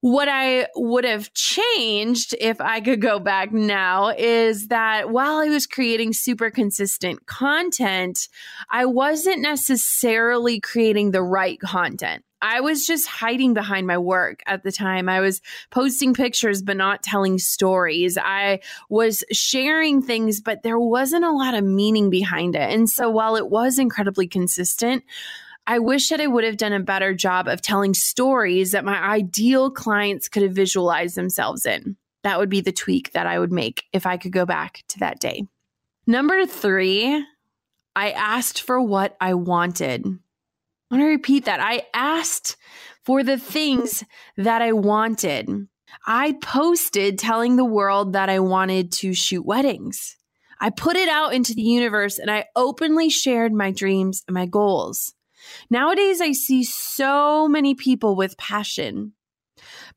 What 0.00 0.28
I 0.28 0.68
would 0.76 1.04
have 1.04 1.32
changed 1.34 2.36
if 2.40 2.60
I 2.60 2.80
could 2.80 3.00
go 3.00 3.18
back 3.18 3.52
now 3.52 4.10
is 4.10 4.68
that 4.68 5.10
while 5.10 5.38
I 5.38 5.48
was 5.48 5.66
creating 5.66 6.12
super 6.12 6.50
consistent 6.50 7.26
content, 7.26 8.28
I 8.70 8.84
wasn't 8.84 9.42
necessarily 9.42 10.60
creating 10.60 11.10
the 11.10 11.22
right 11.22 11.58
content. 11.58 12.24
I 12.40 12.60
was 12.60 12.86
just 12.86 13.08
hiding 13.08 13.54
behind 13.54 13.88
my 13.88 13.98
work 13.98 14.42
at 14.46 14.62
the 14.62 14.70
time. 14.70 15.08
I 15.08 15.18
was 15.18 15.40
posting 15.70 16.14
pictures, 16.14 16.62
but 16.62 16.76
not 16.76 17.02
telling 17.02 17.38
stories. 17.38 18.16
I 18.16 18.60
was 18.88 19.24
sharing 19.32 20.02
things, 20.02 20.40
but 20.40 20.62
there 20.62 20.78
wasn't 20.78 21.24
a 21.24 21.32
lot 21.32 21.54
of 21.54 21.64
meaning 21.64 22.10
behind 22.10 22.54
it. 22.54 22.70
And 22.70 22.88
so 22.88 23.10
while 23.10 23.34
it 23.34 23.50
was 23.50 23.80
incredibly 23.80 24.28
consistent, 24.28 25.02
I 25.70 25.80
wish 25.80 26.08
that 26.08 26.20
I 26.22 26.26
would 26.26 26.44
have 26.44 26.56
done 26.56 26.72
a 26.72 26.80
better 26.80 27.12
job 27.12 27.46
of 27.46 27.60
telling 27.60 27.92
stories 27.92 28.70
that 28.72 28.86
my 28.86 28.96
ideal 28.96 29.70
clients 29.70 30.26
could 30.26 30.42
have 30.42 30.52
visualized 30.52 31.14
themselves 31.14 31.66
in. 31.66 31.98
That 32.22 32.38
would 32.38 32.48
be 32.48 32.62
the 32.62 32.72
tweak 32.72 33.12
that 33.12 33.26
I 33.26 33.38
would 33.38 33.52
make 33.52 33.84
if 33.92 34.06
I 34.06 34.16
could 34.16 34.32
go 34.32 34.46
back 34.46 34.82
to 34.88 34.98
that 35.00 35.20
day. 35.20 35.46
Number 36.06 36.46
three, 36.46 37.22
I 37.94 38.12
asked 38.12 38.62
for 38.62 38.80
what 38.80 39.14
I 39.20 39.34
wanted. 39.34 40.06
I 40.06 40.94
want 40.94 41.02
to 41.02 41.06
repeat 41.06 41.44
that. 41.44 41.60
I 41.60 41.82
asked 41.92 42.56
for 43.04 43.22
the 43.22 43.36
things 43.36 44.04
that 44.38 44.62
I 44.62 44.72
wanted. 44.72 45.68
I 46.06 46.32
posted 46.42 47.18
telling 47.18 47.56
the 47.56 47.64
world 47.66 48.14
that 48.14 48.30
I 48.30 48.40
wanted 48.40 48.90
to 48.92 49.12
shoot 49.12 49.44
weddings. 49.44 50.16
I 50.62 50.70
put 50.70 50.96
it 50.96 51.10
out 51.10 51.34
into 51.34 51.52
the 51.52 51.60
universe 51.60 52.18
and 52.18 52.30
I 52.30 52.46
openly 52.56 53.10
shared 53.10 53.52
my 53.52 53.70
dreams 53.70 54.24
and 54.26 54.34
my 54.34 54.46
goals. 54.46 55.12
Nowadays, 55.70 56.20
I 56.20 56.32
see 56.32 56.64
so 56.64 57.48
many 57.48 57.74
people 57.74 58.16
with 58.16 58.38
passion, 58.38 59.12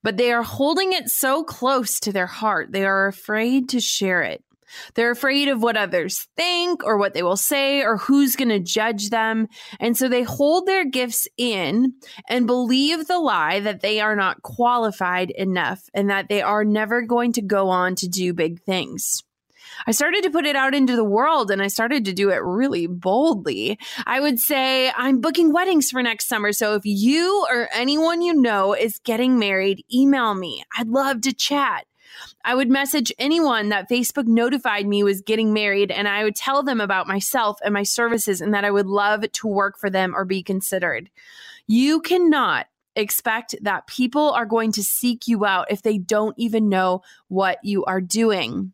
but 0.04 0.18
they 0.18 0.32
are 0.32 0.44
holding 0.44 0.94
it 0.94 1.10
so 1.10 1.44
close 1.44 2.00
to 2.02 2.12
their 2.12 2.28
heart. 2.28 2.72
They 2.72 2.86
are 2.86 3.08
afraid 3.08 3.70
to 3.70 3.80
share 3.80 4.22
it. 4.22 4.44
They're 4.94 5.12
afraid 5.12 5.48
of 5.48 5.62
what 5.62 5.78
others 5.78 6.28
think 6.38 6.84
or 6.84 6.98
what 6.98 7.14
they 7.14 7.24
will 7.24 7.38
say 7.38 7.82
or 7.82 7.98
who's 7.98 8.36
going 8.36 8.50
to 8.50 8.60
judge 8.60 9.10
them. 9.10 9.48
And 9.80 9.98
so 9.98 10.08
they 10.08 10.24
hold 10.24 10.66
their 10.66 10.86
gifts 10.86 11.28
in 11.38 11.94
and 12.30 12.48
believe 12.48 13.08
the 13.08 13.20
lie 13.20 13.60
that 13.60 13.82
they 13.82 14.00
are 14.00 14.16
not 14.16 14.42
qualified 14.42 15.32
enough 15.32 15.82
and 15.94 16.10
that 16.10 16.30
they 16.30 16.42
are 16.42 16.64
never 16.64 17.02
going 17.02 17.34
to 17.34 17.42
go 17.42 17.70
on 17.70 17.96
to 17.96 18.08
do 18.08 18.34
big 18.34 18.62
things. 18.62 19.24
I 19.88 19.92
started 19.92 20.24
to 20.24 20.30
put 20.30 20.46
it 20.46 20.56
out 20.56 20.76
into 20.76 20.96
the 20.96 21.04
world 21.04 21.52
and 21.52 21.62
I 21.62 21.68
started 21.68 22.06
to 22.06 22.14
do 22.14 22.30
it 22.30 22.42
really 22.44 22.88
boldly. 22.88 23.78
I 24.06 24.20
would 24.20 24.40
say, 24.40 24.92
I'm 24.96 25.22
booking 25.22 25.54
weddings 25.54 25.90
for 25.90 26.02
next 26.04 26.28
summer. 26.28 26.52
So 26.54 26.76
if 26.76 26.84
you 26.86 27.46
or 27.50 27.70
anyone 27.74 28.22
you 28.22 28.34
know 28.34 28.74
is 28.74 29.00
getting 29.00 29.40
married, 29.40 29.84
email 29.94 30.34
me. 30.34 30.64
I'd 30.78 30.88
love 30.88 31.22
to 31.22 31.34
chat. 31.34 31.86
I 32.44 32.56
would 32.56 32.70
message 32.70 33.14
anyone 33.20 33.70
that 33.70 33.90
Facebook 33.90 34.28
notified 34.28 34.88
me 34.88 35.04
was 35.04 35.22
getting 35.22 35.54
married, 35.54 35.92
and 35.92 36.08
I 36.08 36.24
would 36.24 36.36
tell 36.36 36.62
them 36.62 36.82
about 36.82 37.08
myself 37.08 37.58
and 37.64 37.74
my 37.74 37.84
services 37.84 38.42
and 38.42 38.54
that 38.54 38.66
I 38.66 38.72
would 38.72 38.88
love 38.88 39.32
to 39.32 39.48
work 39.48 39.78
for 39.80 39.90
them 39.90 40.14
or 40.16 40.26
be 40.26 40.44
considered. 40.44 41.10
You 41.68 42.02
cannot 42.02 42.68
expect 42.96 43.56
that 43.62 43.88
people 43.88 44.32
are 44.32 44.46
going 44.46 44.72
to 44.74 44.84
seek 44.84 45.28
you 45.28 45.46
out 45.46 45.72
if 45.72 45.82
they 45.82 45.98
don't 45.98 46.36
even 46.38 46.68
know 46.68 47.02
what 47.30 47.60
you 47.64 47.86
are 47.86 48.02
doing. 48.02 48.74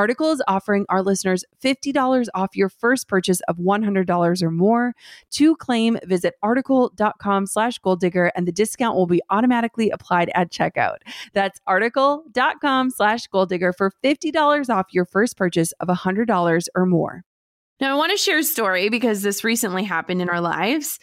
Article 0.00 0.32
is 0.32 0.42
offering 0.48 0.86
our 0.88 1.02
listeners 1.02 1.44
$50 1.62 2.28
off 2.34 2.56
your 2.56 2.70
first 2.70 3.06
purchase 3.06 3.42
of 3.48 3.58
$100 3.58 4.42
or 4.42 4.50
more. 4.50 4.94
To 5.32 5.54
claim, 5.56 5.98
visit 6.06 6.36
article.com 6.42 7.46
slash 7.46 7.78
goal 7.80 7.96
digger 7.96 8.32
and 8.34 8.48
the 8.48 8.52
discount 8.52 8.96
will 8.96 9.06
be 9.06 9.20
automatically 9.28 9.90
applied 9.90 10.30
at 10.34 10.50
checkout. 10.50 11.00
That's 11.34 11.60
article.com 11.66 12.88
slash 12.88 13.26
goal 13.26 13.44
digger 13.44 13.74
for 13.74 13.92
$50 14.02 14.70
off 14.70 14.86
your 14.90 15.04
first 15.04 15.36
purchase 15.36 15.72
of 15.72 15.88
$100 15.88 16.68
or 16.74 16.86
more. 16.86 17.22
Now, 17.78 17.94
I 17.94 17.98
want 17.98 18.12
to 18.12 18.16
share 18.16 18.38
a 18.38 18.42
story 18.42 18.88
because 18.88 19.20
this 19.20 19.44
recently 19.44 19.84
happened 19.84 20.22
in 20.22 20.30
our 20.30 20.40
lives. 20.40 20.98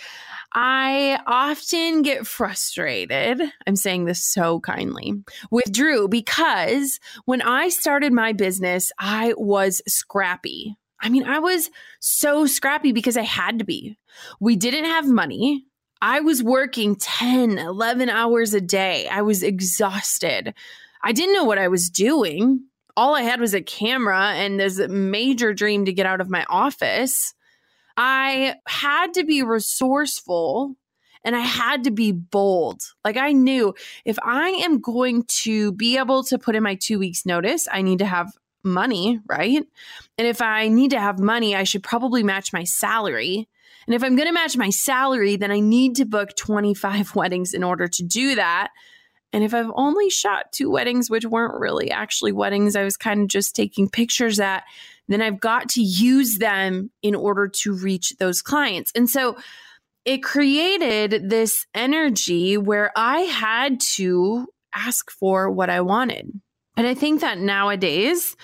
I 0.59 1.19
often 1.27 2.01
get 2.01 2.25
frustrated. 2.25 3.39
I'm 3.67 3.75
saying 3.75 4.05
this 4.05 4.25
so 4.25 4.59
kindly 4.59 5.13
with 5.51 5.71
Drew 5.71 6.07
because 6.07 6.99
when 7.25 7.43
I 7.43 7.69
started 7.69 8.11
my 8.11 8.33
business, 8.33 8.91
I 8.97 9.35
was 9.37 9.83
scrappy. 9.87 10.75
I 10.99 11.09
mean, 11.09 11.25
I 11.25 11.37
was 11.37 11.69
so 11.99 12.47
scrappy 12.47 12.91
because 12.91 13.17
I 13.17 13.21
had 13.21 13.59
to 13.59 13.65
be. 13.65 13.99
We 14.39 14.55
didn't 14.55 14.85
have 14.85 15.07
money. 15.07 15.65
I 16.01 16.21
was 16.21 16.41
working 16.41 16.95
10, 16.95 17.59
11 17.59 18.09
hours 18.09 18.55
a 18.55 18.61
day. 18.61 19.07
I 19.07 19.21
was 19.21 19.43
exhausted. 19.43 20.55
I 21.03 21.11
didn't 21.11 21.35
know 21.35 21.43
what 21.43 21.59
I 21.59 21.67
was 21.67 21.91
doing 21.91 22.63
all 22.97 23.13
I 23.13 23.21
had 23.21 23.39
was 23.39 23.53
a 23.53 23.61
camera 23.61 24.33
and 24.33 24.59
this 24.59 24.79
major 24.89 25.53
dream 25.53 25.85
to 25.85 25.93
get 25.93 26.07
out 26.07 26.19
of 26.19 26.31
my 26.31 26.43
office. 26.49 27.35
I 27.97 28.55
had 28.67 29.15
to 29.15 29.23
be 29.23 29.41
resourceful 29.41 30.75
and 31.23 31.35
I 31.35 31.39
had 31.41 31.83
to 31.85 31.91
be 31.91 32.11
bold. 32.11 32.81
Like 33.03 33.17
I 33.17 33.33
knew 33.33 33.73
if 34.05 34.17
I 34.23 34.49
am 34.49 34.79
going 34.79 35.23
to 35.23 35.71
be 35.73 35.97
able 35.97 36.23
to 36.25 36.37
put 36.37 36.55
in 36.55 36.63
my 36.63 36.75
two 36.75 36.99
weeks 36.99 37.25
notice, 37.25 37.67
I 37.71 37.81
need 37.81 37.99
to 37.99 38.05
have 38.05 38.31
money, 38.63 39.19
right? 39.27 39.65
And 40.17 40.27
if 40.27 40.41
I 40.41 40.67
need 40.67 40.91
to 40.91 40.99
have 40.99 41.19
money, 41.19 41.55
I 41.55 41.63
should 41.63 41.83
probably 41.83 42.23
match 42.23 42.53
my 42.53 42.63
salary. 42.63 43.47
And 43.87 43.95
if 43.95 44.03
I'm 44.03 44.15
going 44.15 44.27
to 44.27 44.33
match 44.33 44.57
my 44.57 44.69
salary, 44.69 45.37
then 45.37 45.51
I 45.51 45.59
need 45.59 45.95
to 45.95 46.05
book 46.05 46.35
25 46.35 47.15
weddings 47.15 47.53
in 47.53 47.63
order 47.63 47.87
to 47.87 48.03
do 48.03 48.35
that. 48.35 48.69
And 49.33 49.43
if 49.43 49.53
I've 49.53 49.71
only 49.75 50.09
shot 50.09 50.51
two 50.51 50.69
weddings, 50.69 51.09
which 51.09 51.25
weren't 51.25 51.59
really 51.59 51.91
actually 51.91 52.31
weddings, 52.31 52.75
I 52.75 52.83
was 52.83 52.97
kind 52.97 53.21
of 53.21 53.27
just 53.27 53.55
taking 53.55 53.89
pictures 53.89 54.39
at, 54.39 54.63
then 55.07 55.21
I've 55.21 55.39
got 55.39 55.69
to 55.69 55.81
use 55.81 56.37
them 56.37 56.91
in 57.01 57.15
order 57.15 57.47
to 57.47 57.73
reach 57.73 58.13
those 58.19 58.41
clients. 58.41 58.91
And 58.95 59.09
so 59.09 59.37
it 60.05 60.23
created 60.23 61.29
this 61.29 61.65
energy 61.73 62.57
where 62.57 62.91
I 62.95 63.19
had 63.19 63.81
to 63.95 64.47
ask 64.73 65.11
for 65.11 65.49
what 65.51 65.69
I 65.69 65.81
wanted. 65.81 66.39
And 66.77 66.85
I 66.85 66.93
think 66.93 67.21
that 67.21 67.39
nowadays, 67.39 68.35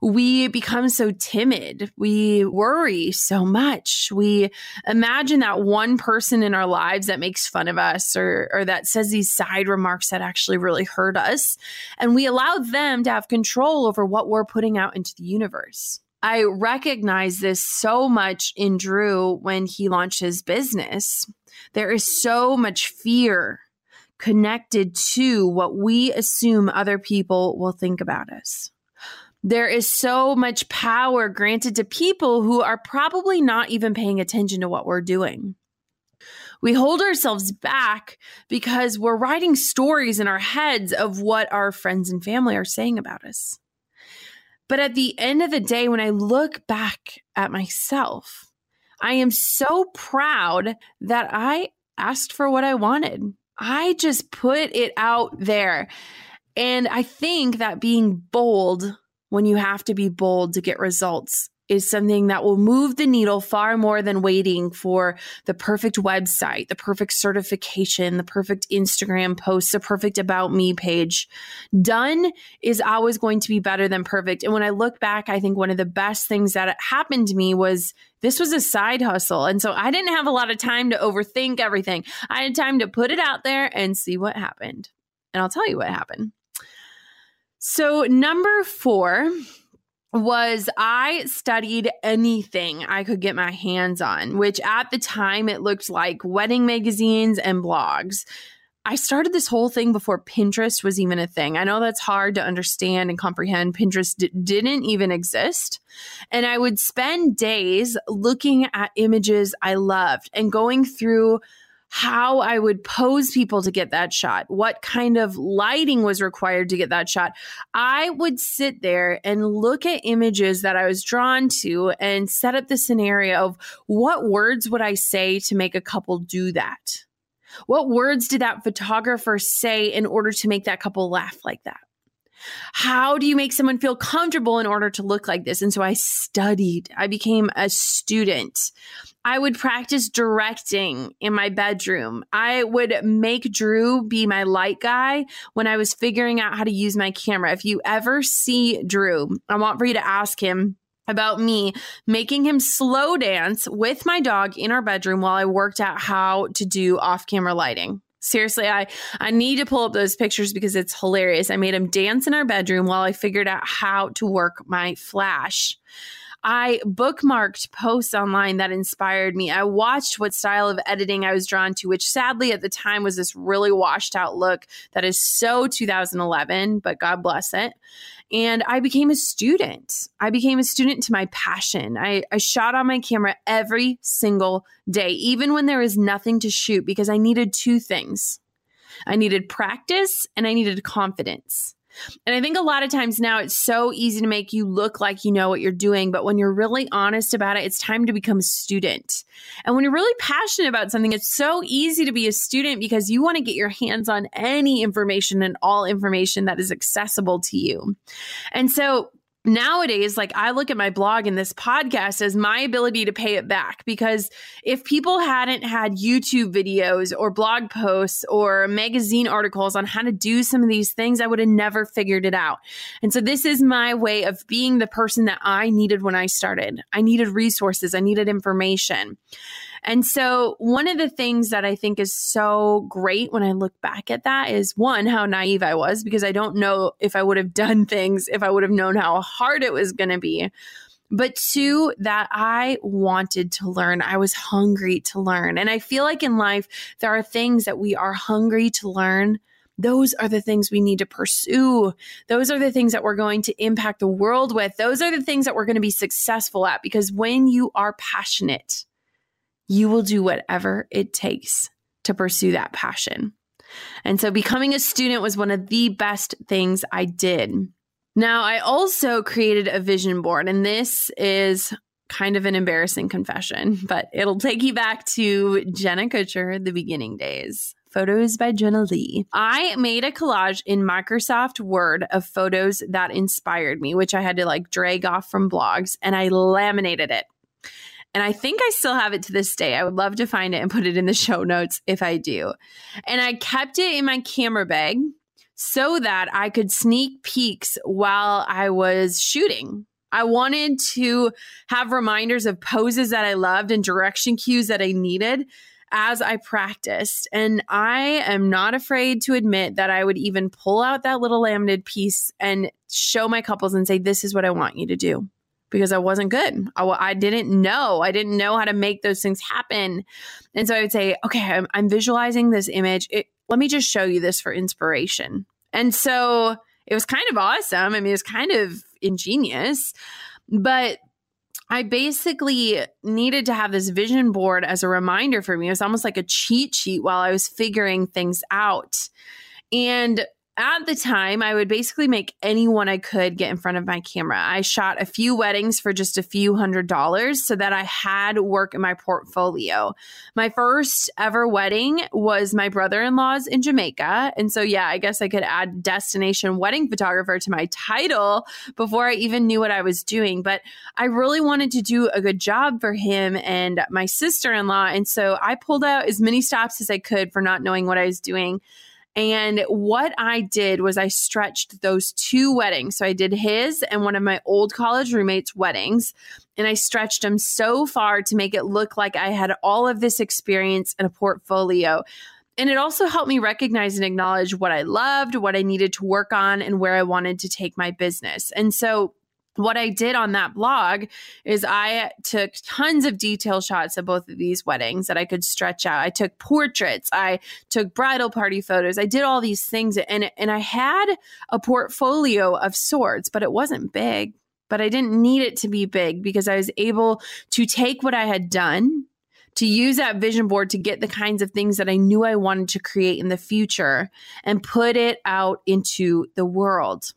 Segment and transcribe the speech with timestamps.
[0.00, 1.92] we become so timid.
[1.96, 4.10] We worry so much.
[4.10, 4.50] We
[4.86, 8.88] imagine that one person in our lives that makes fun of us or, or that
[8.88, 11.56] says these side remarks that actually really hurt us.
[11.98, 16.00] And we allow them to have control over what we're putting out into the universe.
[16.20, 21.30] I recognize this so much in Drew when he launched his business.
[21.74, 23.60] There is so much fear
[24.22, 28.70] connected to what we assume other people will think about us.
[29.42, 34.60] There is so much power granted to people who are probably not even paying attention
[34.60, 35.56] to what we're doing.
[36.62, 38.16] We hold ourselves back
[38.48, 42.98] because we're writing stories in our heads of what our friends and family are saying
[42.98, 43.58] about us.
[44.68, 48.52] But at the end of the day, when I look back at myself,
[49.00, 53.34] I am so proud that I asked for what I wanted.
[53.58, 55.88] I just put it out there.
[56.56, 58.96] And I think that being bold
[59.30, 63.06] when you have to be bold to get results is something that will move the
[63.06, 69.38] needle far more than waiting for the perfect website, the perfect certification, the perfect Instagram
[69.38, 71.30] post, the perfect about me page.
[71.80, 72.30] Done
[72.60, 74.42] is always going to be better than perfect.
[74.42, 77.34] And when I look back, I think one of the best things that happened to
[77.34, 79.46] me was this was a side hustle.
[79.46, 82.04] And so I didn't have a lot of time to overthink everything.
[82.28, 84.90] I had time to put it out there and see what happened.
[85.32, 86.32] And I'll tell you what happened.
[87.58, 89.30] So, number four
[90.12, 95.62] was I studied anything I could get my hands on, which at the time it
[95.62, 98.24] looked like wedding magazines and blogs.
[98.84, 101.56] I started this whole thing before Pinterest was even a thing.
[101.56, 103.76] I know that's hard to understand and comprehend.
[103.76, 105.78] Pinterest d- didn't even exist.
[106.32, 111.38] And I would spend days looking at images I loved and going through
[111.94, 116.70] how I would pose people to get that shot, what kind of lighting was required
[116.70, 117.32] to get that shot.
[117.74, 122.54] I would sit there and look at images that I was drawn to and set
[122.54, 127.04] up the scenario of what words would I say to make a couple do that?
[127.66, 131.80] What words did that photographer say in order to make that couple laugh like that?
[132.72, 135.60] How do you make someone feel comfortable in order to look like this?
[135.60, 138.58] And so I studied, I became a student.
[139.24, 142.24] I would practice directing in my bedroom.
[142.32, 146.72] I would make Drew be my light guy when I was figuring out how to
[146.72, 147.52] use my camera.
[147.52, 150.76] If you ever see Drew, I want for you to ask him
[151.08, 151.72] about me
[152.06, 156.48] making him slow dance with my dog in our bedroom while I worked out how
[156.54, 158.00] to do off camera lighting.
[158.20, 158.86] Seriously, I
[159.20, 161.50] I need to pull up those pictures because it's hilarious.
[161.50, 164.94] I made him dance in our bedroom while I figured out how to work my
[164.94, 165.76] flash.
[166.44, 169.50] I bookmarked posts online that inspired me.
[169.50, 173.02] I watched what style of editing I was drawn to, which sadly at the time
[173.02, 177.72] was this really washed out look that is so 2011, but God bless it.
[178.32, 180.08] And I became a student.
[180.18, 181.96] I became a student to my passion.
[181.98, 186.50] I, I shot on my camera every single day, even when there was nothing to
[186.50, 188.40] shoot, because I needed two things
[189.06, 191.74] I needed practice and I needed confidence.
[192.26, 195.00] And I think a lot of times now it's so easy to make you look
[195.00, 196.10] like you know what you're doing.
[196.10, 199.24] But when you're really honest about it, it's time to become a student.
[199.64, 203.10] And when you're really passionate about something, it's so easy to be a student because
[203.10, 207.40] you want to get your hands on any information and all information that is accessible
[207.40, 207.96] to you.
[208.52, 209.10] And so
[209.44, 213.36] nowadays, like I look at my blog and this podcast as my ability to pay
[213.36, 214.30] it back because
[214.62, 220.12] if people hadn't had YouTube videos or blog posts or magazine articles on how to
[220.12, 222.58] do some of these things, I would have never figured it out.
[223.02, 226.26] And so this is my way of being the person that I needed when I
[226.26, 226.82] started.
[226.92, 229.18] I needed resources, I needed information.
[229.84, 233.78] And so, one of the things that I think is so great when I look
[233.80, 237.22] back at that is one, how naive I was, because I don't know if I
[237.22, 240.18] would have done things if I would have known how hard it was going to
[240.18, 240.50] be.
[241.10, 244.00] But two, that I wanted to learn.
[244.00, 245.58] I was hungry to learn.
[245.58, 246.66] And I feel like in life,
[247.00, 249.38] there are things that we are hungry to learn
[249.78, 251.92] those are the things we need to pursue.
[252.28, 254.76] Those are the things that we're going to impact the world with.
[254.76, 257.94] Those are the things that we're going to be successful at because when you are
[257.94, 258.84] passionate,
[259.72, 261.70] you will do whatever it takes
[262.04, 263.32] to pursue that passion.
[264.04, 267.54] And so becoming a student was one of the best things I did.
[268.14, 271.72] Now, I also created a vision board, and this is
[272.10, 277.16] kind of an embarrassing confession, but it'll take you back to Jenna Kutcher, the beginning
[277.16, 277.74] days.
[277.90, 279.26] Photos by Jenna Lee.
[279.32, 284.36] I made a collage in Microsoft Word of photos that inspired me, which I had
[284.36, 287.24] to like drag off from blogs, and I laminated it.
[288.14, 289.74] And I think I still have it to this day.
[289.74, 292.18] I would love to find it and put it in the show notes if I
[292.18, 292.52] do.
[293.06, 294.98] And I kept it in my camera bag
[295.54, 299.86] so that I could sneak peeks while I was shooting.
[300.10, 301.32] I wanted to
[301.68, 305.46] have reminders of poses that I loved and direction cues that I needed
[305.90, 307.28] as I practiced.
[307.32, 311.40] And I am not afraid to admit that I would even pull out that little
[311.40, 314.96] laminated piece and show my couples and say, This is what I want you to
[314.96, 315.28] do
[315.72, 316.68] because I wasn't good.
[316.76, 318.02] I, I, didn't know.
[318.02, 320.04] I didn't know how to make those things happen.
[320.54, 323.08] And so I would say, okay, I'm, I'm visualizing this image.
[323.10, 325.46] It, let me just show you this for inspiration.
[325.72, 326.56] And so
[326.86, 327.94] it was kind of awesome.
[327.94, 329.92] I mean, it was kind of ingenious,
[330.48, 330.98] but
[331.70, 335.68] I basically needed to have this vision board as a reminder for me.
[335.68, 339.08] It was almost like a cheat sheet while I was figuring things out.
[339.72, 340.26] And
[340.58, 344.00] at the time, I would basically make anyone I could get in front of my
[344.00, 344.38] camera.
[344.38, 348.38] I shot a few weddings for just a few hundred dollars so that I had
[348.38, 349.94] work in my portfolio.
[350.36, 354.34] My first ever wedding was my brother in law's in Jamaica.
[354.36, 359.08] And so, yeah, I guess I could add destination wedding photographer to my title before
[359.08, 360.42] I even knew what I was doing.
[360.42, 360.60] But
[360.98, 364.84] I really wanted to do a good job for him and my sister in law.
[364.84, 367.96] And so I pulled out as many stops as I could for not knowing what
[367.96, 368.60] I was doing.
[369.14, 372.96] And what I did was I stretched those two weddings.
[372.96, 376.14] So I did his and one of my old college roommates' weddings.
[376.56, 380.00] And I stretched them so far to make it look like I had all of
[380.00, 382.02] this experience in a portfolio.
[382.58, 386.04] And it also helped me recognize and acknowledge what I loved, what I needed to
[386.04, 388.50] work on, and where I wanted to take my business.
[388.52, 389.14] And so
[389.56, 391.04] what I did on that blog
[391.44, 395.44] is I took tons of detail shots of both of these weddings that I could
[395.44, 396.00] stretch out.
[396.00, 398.98] I took portraits, I took bridal party photos.
[398.98, 401.16] I did all these things and and I had
[401.50, 404.34] a portfolio of sorts, but it wasn't big.
[404.68, 408.14] But I didn't need it to be big because I was able to take what
[408.14, 409.04] I had done
[409.56, 412.36] to use that vision board to get the kinds of things that I knew I
[412.36, 414.10] wanted to create in the future
[414.44, 417.12] and put it out into the world.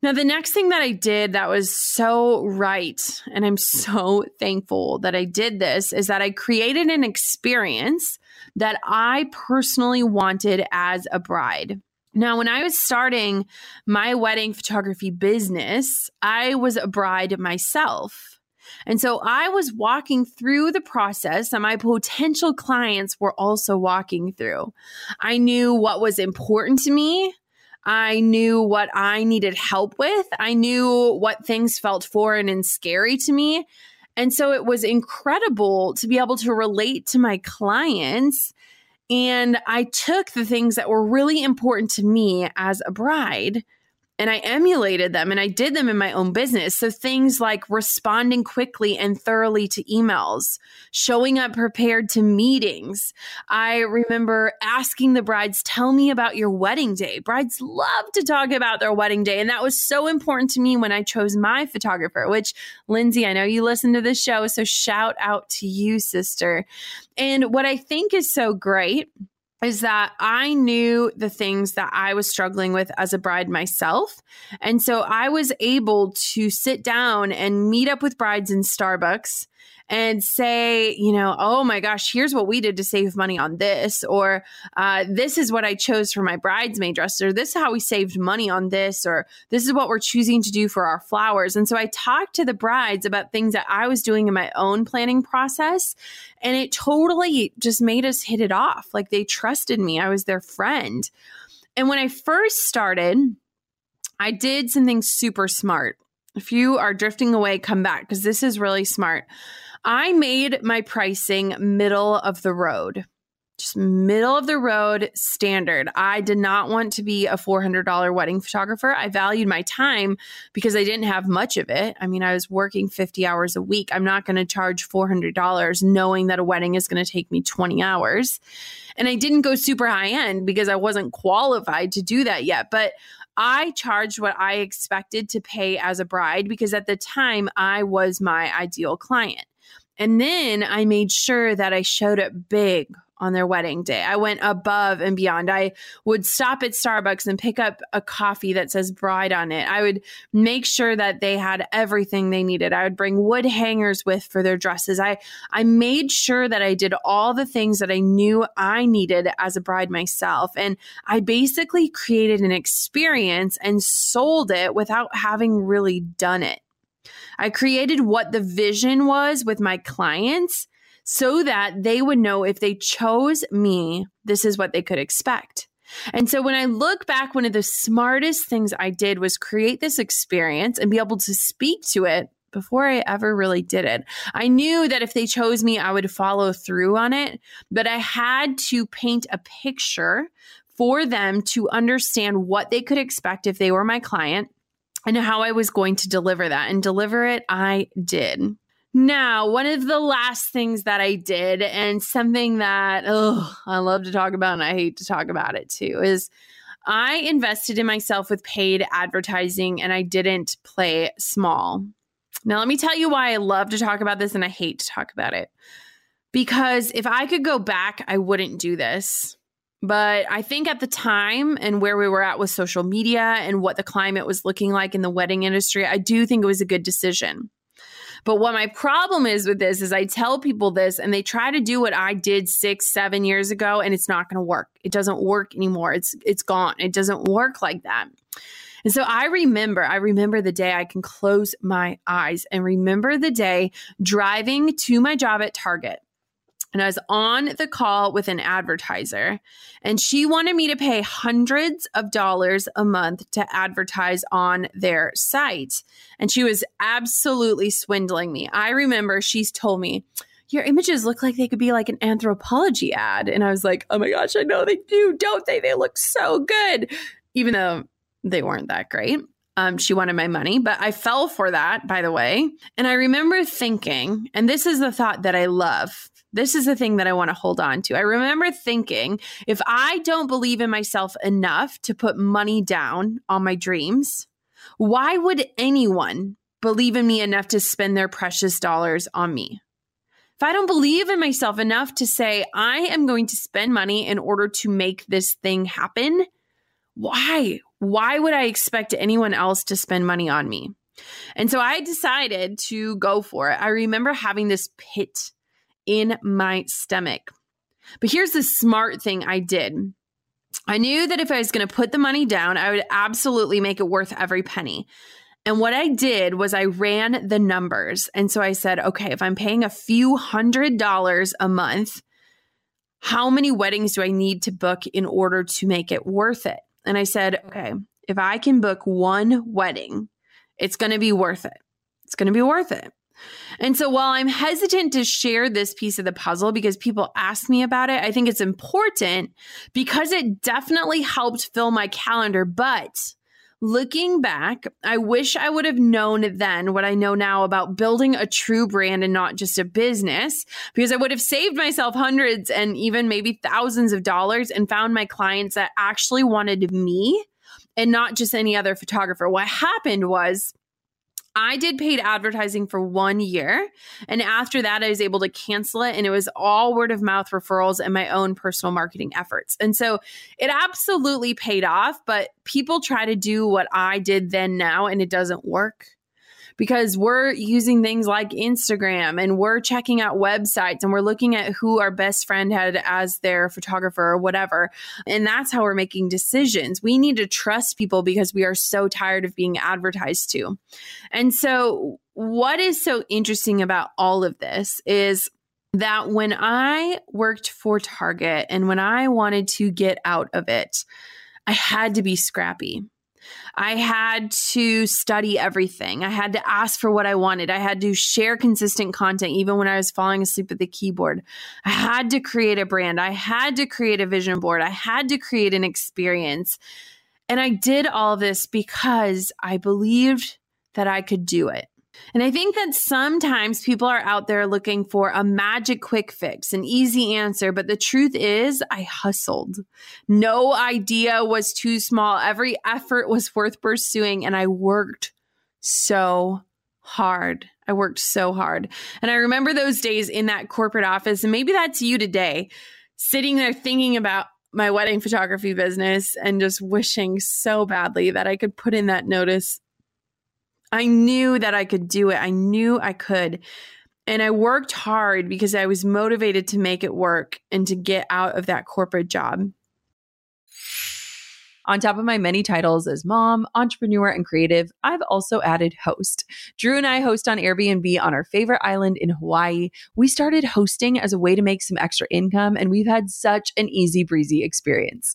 [0.00, 3.00] Now, the next thing that I did that was so right,
[3.32, 8.18] and I'm so thankful that I did this, is that I created an experience
[8.54, 11.80] that I personally wanted as a bride.
[12.14, 13.46] Now, when I was starting
[13.86, 18.38] my wedding photography business, I was a bride myself.
[18.86, 24.32] And so I was walking through the process that my potential clients were also walking
[24.32, 24.72] through.
[25.20, 27.34] I knew what was important to me.
[27.88, 30.26] I knew what I needed help with.
[30.38, 33.66] I knew what things felt foreign and scary to me.
[34.14, 38.52] And so it was incredible to be able to relate to my clients.
[39.08, 43.64] And I took the things that were really important to me as a bride
[44.18, 46.76] and I emulated them and I did them in my own business.
[46.76, 50.58] So things like responding quickly and thoroughly to emails,
[50.90, 53.14] showing up prepared to meetings.
[53.48, 57.20] I remember asking the brides, tell me about your wedding day.
[57.20, 59.38] Brides love to talk about their wedding day.
[59.38, 62.54] And that was so important to me when I chose my photographer, which
[62.88, 64.46] Lindsay, I know you listen to this show.
[64.48, 66.66] So shout out to you, sister.
[67.16, 69.10] And what I think is so great
[69.62, 74.22] is that I knew the things that I was struggling with as a bride myself.
[74.60, 79.46] And so I was able to sit down and meet up with brides in Starbucks
[79.90, 83.56] and say, you know, oh my gosh, here's what we did to save money on
[83.56, 84.44] this, or
[84.76, 87.80] uh, this is what I chose for my bridesmaid dress, or this is how we
[87.80, 91.56] saved money on this, or this is what we're choosing to do for our flowers.
[91.56, 94.52] And so I talked to the brides about things that I was doing in my
[94.54, 95.96] own planning process.
[96.42, 98.88] And it totally just made us hit it off.
[98.92, 101.08] Like they trusted me, I was their friend.
[101.76, 103.36] And when I first started,
[104.20, 105.96] I did something super smart.
[106.34, 109.24] If you are drifting away, come back because this is really smart.
[109.90, 113.06] I made my pricing middle of the road,
[113.56, 115.88] just middle of the road standard.
[115.94, 118.94] I did not want to be a $400 wedding photographer.
[118.94, 120.18] I valued my time
[120.52, 121.96] because I didn't have much of it.
[122.02, 123.88] I mean, I was working 50 hours a week.
[123.90, 127.40] I'm not going to charge $400 knowing that a wedding is going to take me
[127.40, 128.40] 20 hours.
[128.94, 132.70] And I didn't go super high end because I wasn't qualified to do that yet.
[132.70, 132.92] But
[133.38, 137.84] I charged what I expected to pay as a bride because at the time I
[137.84, 139.46] was my ideal client.
[139.98, 142.88] And then I made sure that I showed up big
[143.20, 144.02] on their wedding day.
[144.02, 145.50] I went above and beyond.
[145.50, 145.72] I
[146.04, 149.68] would stop at Starbucks and pick up a coffee that says bride on it.
[149.68, 152.72] I would make sure that they had everything they needed.
[152.72, 155.00] I would bring wood hangers with for their dresses.
[155.00, 155.18] I
[155.50, 159.56] I made sure that I did all the things that I knew I needed as
[159.56, 160.52] a bride myself.
[160.56, 166.60] And I basically created an experience and sold it without having really done it.
[167.38, 170.66] I created what the vision was with my clients
[171.04, 175.68] so that they would know if they chose me, this is what they could expect.
[176.12, 179.80] And so when I look back, one of the smartest things I did was create
[179.80, 184.04] this experience and be able to speak to it before I ever really did it.
[184.34, 187.96] I knew that if they chose me, I would follow through on it, but I
[187.96, 190.28] had to paint a picture
[190.76, 194.48] for them to understand what they could expect if they were my client
[195.06, 196.70] and how I was going to deliver that.
[196.70, 198.56] And deliver it, I did.
[198.94, 204.04] Now, one of the last things that I did, and something that oh, I love
[204.04, 206.30] to talk about and I hate to talk about it too, is
[206.86, 211.84] I invested in myself with paid advertising and I didn't play small.
[212.44, 214.78] Now, let me tell you why I love to talk about this and I hate
[214.80, 215.50] to talk about it.
[216.32, 219.36] Because if I could go back, I wouldn't do this.
[219.80, 223.62] But I think at the time and where we were at with social media and
[223.62, 226.60] what the climate was looking like in the wedding industry, I do think it was
[226.60, 227.50] a good decision.
[228.24, 231.52] But what my problem is with this is I tell people this and they try
[231.52, 234.68] to do what I did six, seven years ago, and it's not going to work.
[234.82, 235.94] It doesn't work anymore.
[235.94, 236.74] It's it's gone.
[236.78, 238.08] It doesn't work like that.
[238.84, 243.18] And so I remember, I remember the day I can close my eyes and remember
[243.18, 246.00] the day driving to my job at Target
[246.72, 249.40] and I was on the call with an advertiser,
[249.82, 255.12] and she wanted me to pay hundreds of dollars a month to advertise on their
[255.14, 255.82] site.
[256.18, 258.48] And she was absolutely swindling me.
[258.52, 260.04] I remember she's told me,
[260.50, 263.28] Your images look like they could be like an Anthropologie ad.
[263.28, 265.60] And I was like, Oh my gosh, I know they do, don't they?
[265.60, 266.92] They look so good,
[267.34, 267.84] even though
[268.24, 269.20] they weren't that great.
[269.56, 272.48] Um, she wanted my money, but I fell for that, by the way.
[272.76, 276.76] And I remember thinking, and this is the thought that I love this is the
[276.76, 277.94] thing that I want to hold on to.
[277.94, 283.44] I remember thinking if I don't believe in myself enough to put money down on
[283.44, 284.26] my dreams,
[284.76, 289.60] why would anyone believe in me enough to spend their precious dollars on me?
[290.36, 294.06] If I don't believe in myself enough to say, I am going to spend money
[294.06, 296.26] in order to make this thing happen,
[296.94, 297.60] why?
[297.80, 300.70] Why would I expect anyone else to spend money on me?
[301.34, 303.60] And so I decided to go for it.
[303.60, 305.30] I remember having this pit
[305.88, 307.32] in my stomach.
[308.00, 309.74] But here's the smart thing I did.
[310.68, 313.60] I knew that if I was going to put the money down, I would absolutely
[313.60, 314.86] make it worth every penny.
[315.46, 318.10] And what I did was I ran the numbers.
[318.14, 322.02] And so I said, okay, if I'm paying a few hundred dollars a month,
[323.00, 326.58] how many weddings do I need to book in order to make it worth it?
[326.84, 327.72] And I said, okay,
[328.06, 330.10] if I can book one wedding,
[330.58, 331.56] it's going to be worth it.
[332.04, 332.92] It's going to be worth it.
[333.58, 337.48] And so while I'm hesitant to share this piece of the puzzle because people ask
[337.48, 339.32] me about it, I think it's important
[339.72, 342.44] because it definitely helped fill my calendar.
[342.44, 342.94] But
[343.60, 348.14] looking back, I wish I would have known then what I know now about building
[348.14, 352.50] a true brand and not just a business, because I would have saved myself hundreds
[352.50, 357.24] and even maybe thousands of dollars and found my clients that actually wanted me
[357.76, 359.28] and not just any other photographer.
[359.28, 360.54] What happened was,
[361.36, 363.68] I did paid advertising for one year.
[364.08, 365.94] And after that, I was able to cancel it.
[365.94, 369.56] And it was all word of mouth referrals and my own personal marketing efforts.
[369.60, 370.00] And so
[370.38, 372.00] it absolutely paid off.
[372.06, 375.86] But people try to do what I did then now, and it doesn't work
[376.58, 381.52] because we're using things like Instagram and we're checking out websites and we're looking at
[381.52, 384.70] who our best friend had as their photographer or whatever.
[385.06, 386.82] And that's how we're making decisions.
[386.82, 390.58] We need to trust people because we are so tired of being advertised to.
[391.12, 395.30] And so, what is so interesting about all of this is
[395.74, 400.84] that when I worked for Target and when I wanted to get out of it,
[401.46, 402.84] I had to be scrappy.
[403.54, 406.04] I had to study everything.
[406.04, 407.50] I had to ask for what I wanted.
[407.50, 411.22] I had to share consistent content even when I was falling asleep at the keyboard.
[411.64, 413.00] I had to create a brand.
[413.00, 414.62] I had to create a vision board.
[414.62, 416.58] I had to create an experience.
[417.28, 420.38] And I did all this because I believed
[420.74, 421.66] that I could do it.
[422.14, 426.52] And I think that sometimes people are out there looking for a magic quick fix,
[426.52, 427.52] an easy answer.
[427.52, 429.58] But the truth is, I hustled.
[430.08, 432.18] No idea was too small.
[432.18, 434.24] Every effort was worth pursuing.
[434.24, 435.12] And I worked
[435.60, 436.42] so
[436.80, 437.46] hard.
[437.66, 438.68] I worked so hard.
[439.02, 441.22] And I remember those days in that corporate office.
[441.22, 442.48] And maybe that's you today,
[442.96, 448.36] sitting there thinking about, my wedding photography business and just wishing so badly that I
[448.36, 449.60] could put in that notice
[450.70, 452.16] I knew that I could do it.
[452.16, 453.40] I knew I could.
[454.06, 458.06] And I worked hard because I was motivated to make it work and to get
[458.10, 459.50] out of that corporate job.
[461.66, 466.24] On top of my many titles as mom, entrepreneur, and creative, I've also added host.
[466.56, 469.68] Drew and I host on Airbnb on our favorite island in Hawaii.
[469.94, 473.52] We started hosting as a way to make some extra income, and we've had such
[473.58, 475.14] an easy breezy experience.